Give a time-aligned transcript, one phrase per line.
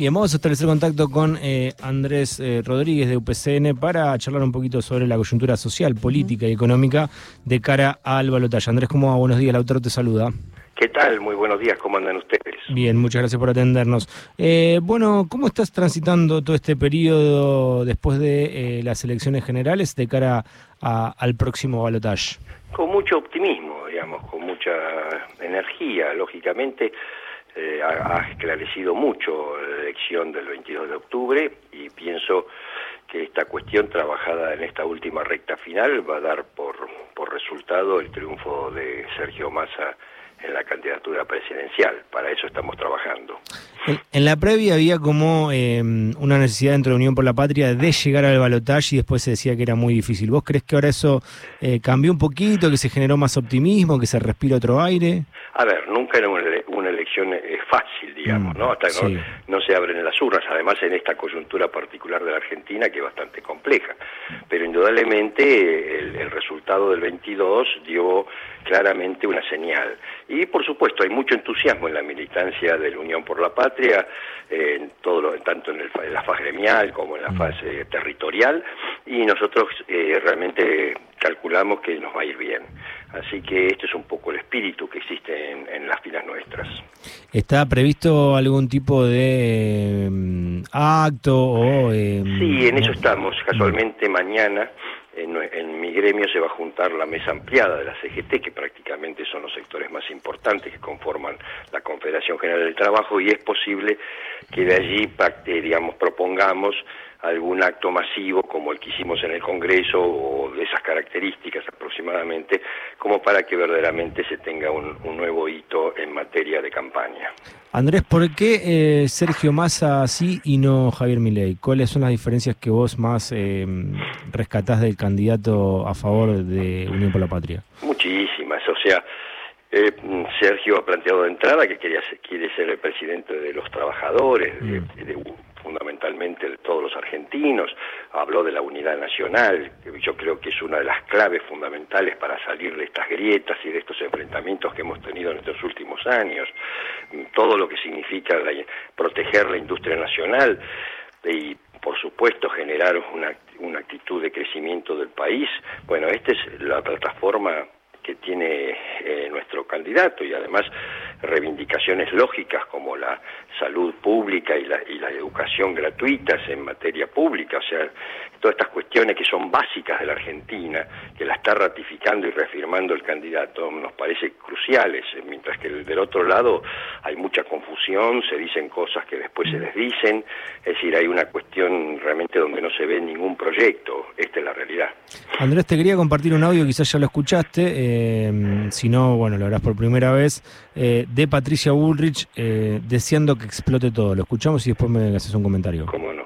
[0.00, 4.52] Bien, vamos a establecer contacto con eh, Andrés eh, Rodríguez de UPCN para charlar un
[4.52, 7.08] poquito sobre la coyuntura social, política y económica
[7.44, 8.70] de cara al balotaje.
[8.70, 9.16] Andrés, ¿cómo va?
[9.16, 10.30] Buenos días, el autor te saluda.
[10.76, 11.20] ¿Qué tal?
[11.20, 12.54] Muy buenos días, ¿cómo andan ustedes?
[12.68, 14.08] Bien, muchas gracias por atendernos.
[14.38, 20.44] Eh, bueno, ¿cómo estás transitando todo este periodo después de las elecciones generales de cara
[20.80, 22.36] al próximo balotaje?
[22.70, 24.70] Con mucho optimismo, digamos, con mucha
[25.40, 26.92] energía, lógicamente
[27.60, 32.46] eh, ha, esclarecido mucho la elección del 22 de octubre y pienso
[33.08, 36.76] que esta cuestión trabajada en esta última recta final va a dar por,
[37.16, 39.96] por resultado el triunfo de Sergio Massa
[40.40, 42.04] en la candidatura presidencial.
[42.12, 43.40] Para eso estamos trabajando.
[44.12, 47.92] En, la previa había como eh, una necesidad dentro de Unión por la Patria de
[47.92, 50.30] llegar al balotaje y después se decía que era muy difícil.
[50.30, 51.22] ¿Vos crees que ahora eso
[51.60, 55.24] eh, cambió un poquito, que se generó más optimismo, que se respira otro aire?
[55.60, 58.70] A ver, nunca era una, elección eh, fácil, digamos, mm, ¿no?
[58.70, 62.88] Hasta no, no se abren las urnas, además en esta coyuntura particular de la Argentina
[62.88, 63.96] que es bastante compleja.
[64.48, 68.26] Pero indudablemente el, el resultado del 22 dio
[68.62, 69.96] claramente una señal.
[70.28, 74.06] Y por supuesto hay mucho entusiasmo en la militancia de la Unión por la Patria,
[74.48, 77.36] en todo lo, tanto en, la fase gremial como en la mm.
[77.36, 78.62] fase territorial,
[79.06, 82.62] y nosotros eh, realmente calculamos que nos va a ir bien.
[83.12, 86.68] Así que este es un poco el espíritu que existe en, las filas nuestras.
[87.32, 91.92] ¿Está previsto algún tipo de mm, acto o...?
[91.92, 93.34] Eh, sí, en eso estamos.
[93.46, 94.70] Casualmente mañana
[95.18, 99.24] en, mi gremio se va a juntar la mesa ampliada de la CGT, que prácticamente
[99.24, 101.36] son los sectores más importantes que conforman
[101.72, 103.98] la Confederación General del Trabajo, y es posible
[104.50, 105.10] que de allí,
[105.44, 106.74] digamos, propongamos
[107.20, 112.62] algún acto masivo como el que hicimos en el Congreso o de esas características aproximadamente,
[112.96, 117.30] como para que verdaderamente se tenga un, nuevo hito en materia de campaña.
[117.72, 121.56] Andrés, ¿por qué eh, Sergio Massa sí y no Javier Milei?
[121.56, 123.66] ¿Cuáles son las diferencias que vos más eh,
[124.30, 127.64] rescatás del candidato a favor de Unión por la Patria?
[127.82, 129.04] Muchísimas, o sea,
[129.72, 129.92] eh,
[130.40, 134.80] Sergio ha planteado de entrada que quería, quiere ser el presidente de los trabajadores, de,
[134.80, 137.70] mm fundamentalmente de todos los argentinos,
[138.12, 142.16] habló de la unidad nacional, que yo creo que es una de las claves fundamentales
[142.16, 146.00] para salir de estas grietas y de estos enfrentamientos que hemos tenido en estos últimos
[146.06, 146.48] años,
[147.34, 148.40] todo lo que significa
[148.96, 150.58] proteger la industria nacional
[151.24, 155.48] y por supuesto generar una, una actitud de crecimiento del país.
[155.86, 157.66] Bueno, esta es la plataforma
[158.08, 158.74] que tiene
[159.04, 160.62] eh, nuestro candidato y además
[161.20, 163.20] reivindicaciones lógicas como la
[163.58, 167.90] salud pública y la, y la educación gratuitas en materia pública, o sea,
[168.40, 170.86] todas estas cuestiones que son básicas de la Argentina,
[171.16, 176.22] que la está ratificando y reafirmando el candidato, nos parece cruciales, mientras que del otro
[176.22, 176.62] lado
[177.02, 180.24] hay mucha confusión, se dicen cosas que después se desdicen,
[180.64, 184.52] es decir, hay una cuestión realmente donde no se ve ningún proyecto, esta es la
[184.52, 184.88] realidad.
[185.38, 187.97] Andrés, te quería compartir un audio, quizás ya lo escuchaste, eh,
[188.70, 190.42] si no, bueno, lo harás por primera vez,
[190.74, 194.14] eh, de Patricia Bullrich eh, deseando que explote todo.
[194.14, 195.86] Lo escuchamos y después me haces un comentario.
[195.86, 196.22] ¿Cómo no?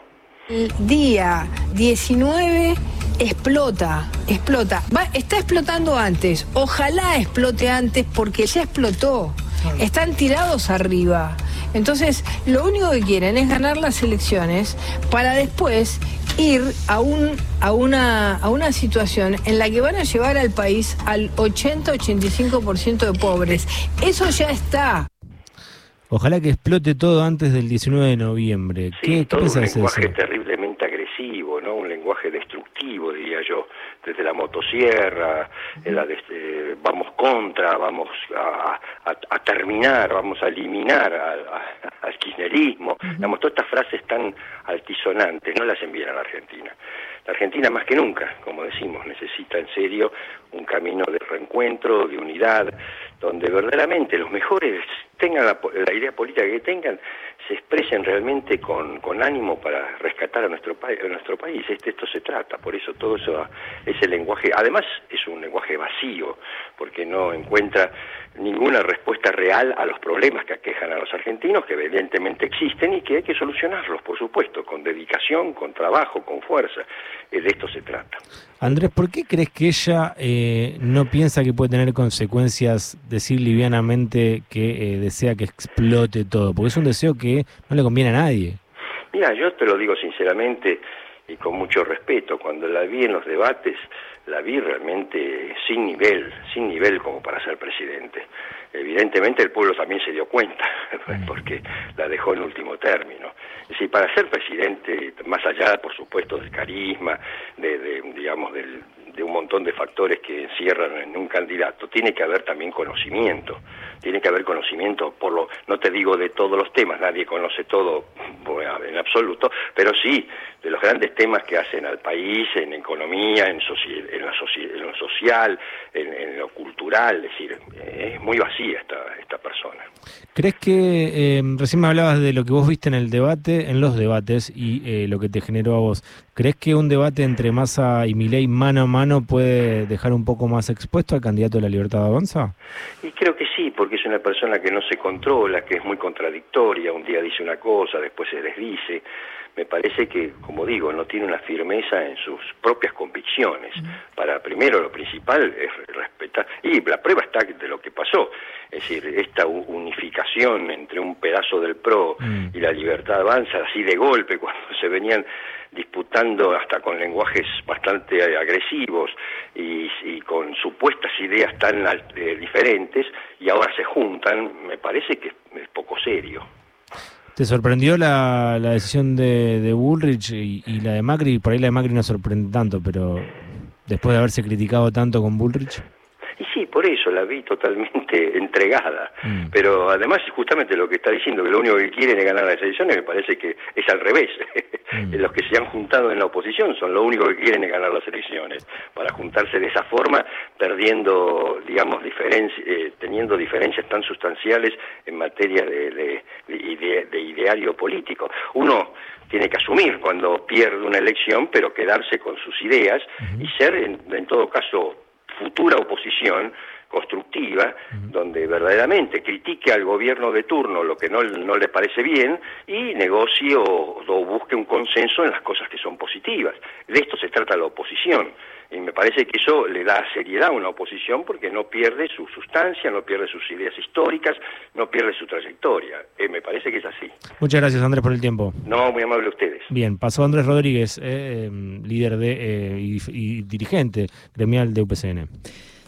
[0.49, 2.75] El día 19
[3.19, 4.83] explota, explota.
[4.94, 6.47] Va, está explotando antes.
[6.55, 9.34] Ojalá explote antes porque ya explotó.
[9.78, 11.37] Están tirados arriba.
[11.75, 14.77] Entonces, lo único que quieren es ganar las elecciones
[15.10, 16.00] para después
[16.38, 20.50] ir a, un, a, una, a una situación en la que van a llevar al
[20.50, 23.66] país al 80-85% de pobres.
[24.03, 25.09] Eso ya está.
[26.09, 28.91] Ojalá que explote todo antes del 19 de noviembre.
[29.00, 30.62] ¿Qué, ¿qué un lenguaje terriblemente agresivo,
[31.62, 31.75] ¿no?
[31.77, 33.69] Un lenguaje destructivo, diría yo,
[34.05, 35.49] desde la motosierra,
[35.84, 41.12] la este, vamos contra, vamos a, terminar, vamos a eliminar
[42.01, 42.97] al kirchnerismo.
[43.01, 44.34] Digamos, todas estas frases tan
[44.65, 46.72] altisonantes no las envían a la Argentina.
[47.25, 50.12] La Argentina más que nunca, como decimos, necesita en serio
[50.51, 52.72] un camino de reencuentro, de unidad,
[53.21, 54.84] donde verdaderamente los mejores
[55.19, 55.56] tengan la,
[55.95, 56.99] idea política que tengan,
[57.48, 61.65] se expresen realmente con, con ánimo para rescatar a nuestro, a nuestro país.
[61.68, 63.47] Este, esto se trata, por eso todo eso,
[63.84, 66.39] ese lenguaje, además es un lenguaje vacío,
[66.77, 67.91] porque no encuentra
[68.39, 73.03] ninguna respuesta real a los problemas que aquejan a los argentinos, que evidentemente existen y
[73.03, 76.83] que hay que solucionarlos, por supuesto, con dedicación, con trabajo, con fuerza.
[77.31, 78.19] de esto se trata.
[78.61, 84.43] Andrés, ¿por qué crees que ella eh, no piensa que puede tener consecuencias decir livianamente
[84.49, 86.55] que eh, desea que explote todo?
[86.55, 88.55] Porque es un deseo que no le conviene a nadie.
[89.13, 90.81] Mira, yo te lo digo sinceramente
[91.33, 93.77] y con mucho respeto, cuando la vi en los debates,
[94.27, 98.27] la vi realmente sin nivel, sin nivel como para ser presidente.
[98.73, 100.65] Evidentemente el pueblo también se dio cuenta,
[101.27, 101.63] porque
[101.97, 103.33] la dejó en último término.
[103.63, 107.19] Es decir, para ser presidente, más allá, por supuesto, del carisma,
[107.57, 112.43] de, digamos, de un montón de factores que encierran en un candidato, tiene que haber
[112.43, 113.61] también conocimiento,
[114.01, 117.65] tiene que haber conocimiento, por lo, no te digo de todos los temas, nadie conoce
[117.65, 118.07] todo
[118.60, 120.28] en absoluto, pero sí
[120.63, 124.33] de los grandes temas que hacen al país en economía, en, en, lo
[124.95, 125.59] social,
[125.93, 129.83] en, lo cultural, es decir, es muy vacía esta, esta persona.
[130.34, 133.81] ¿Crees que, eh, recién me hablabas de lo que vos viste en el debate, en
[133.81, 136.03] los debates y eh, lo que te generó a vos,
[136.34, 140.47] ¿crees que un debate entre Massa y Milei mano a mano puede dejar un poco
[140.47, 142.55] más expuesto al candidato de la Libertad de Avanza?
[143.03, 145.97] Y creo que sí, porque es una persona que no se controla, que es muy
[145.97, 149.03] contradictoria, un día dice una cosa, después se desdice
[149.56, 153.74] me parece que, como digo, no tiene una firmeza en sus propias convicciones.
[154.15, 158.30] Para, primero, lo principal es respetar, y la prueba está de lo que pasó,
[158.71, 162.47] es decir, esta unificación entre un pedazo del PRO mm.
[162.54, 165.24] y la libertad avanza, así de golpe, cuando se venían
[165.71, 169.10] disputando hasta con lenguajes bastante agresivos
[169.54, 171.84] y, con supuestas ideas tan
[172.16, 173.06] eh, diferentes,
[173.38, 176.42] y ahora se juntan, me parece que es poco serio.
[177.34, 181.39] ¿Te sorprendió la, la decisión de, de Bullrich y, y, la de Macri?
[181.39, 183.17] Por ahí la de Macri no sorprende tanto, pero
[183.87, 185.83] después de haberse criticado tanto con Bullrich.
[186.42, 189.12] Y sí, por eso la vi totalmente entregada.
[189.22, 189.50] Mm.
[189.53, 192.60] Pero además, justamente lo que está diciendo, que lo único que quieren es ganar las
[192.60, 194.28] elecciones, me parece que es al revés.
[194.91, 195.15] Mm.
[195.22, 197.94] Los que se han juntado en la oposición son lo único que quieren es ganar
[197.94, 198.66] las elecciones.
[198.92, 200.24] Para juntarse de esa forma,
[200.59, 204.72] perdiendo, digamos, eh, teniendo diferencias tan sustanciales
[205.06, 208.28] en materia de, de, ideario político.
[208.54, 208.95] Uno
[209.30, 213.00] tiene que asumir cuando pierde una elección, pero quedarse con sus ideas
[213.38, 214.97] y ser, en todo caso,
[215.39, 216.53] futura oposición
[216.93, 222.39] constructiva, donde verdaderamente critique al gobierno de turno lo que no, no le parece bien
[222.67, 226.55] y negocie o, busque un consenso en las cosas que son positivas.
[226.87, 228.31] De esto se trata la oposición.
[228.72, 232.27] Y me parece que eso le da seriedad a una oposición porque no pierde su
[232.28, 234.36] sustancia, no pierde sus ideas históricas,
[234.74, 235.98] no pierde su trayectoria.
[236.19, 237.10] Eh, me parece que es así.
[237.41, 238.54] Muchas gracias, Andrés, por el tiempo.
[238.66, 239.63] No, muy amable a ustedes.
[239.69, 241.51] Bien, pasó Andrés Rodríguez, eh,
[241.84, 245.28] líder de, eh, y, y dirigente gremial de UPCN.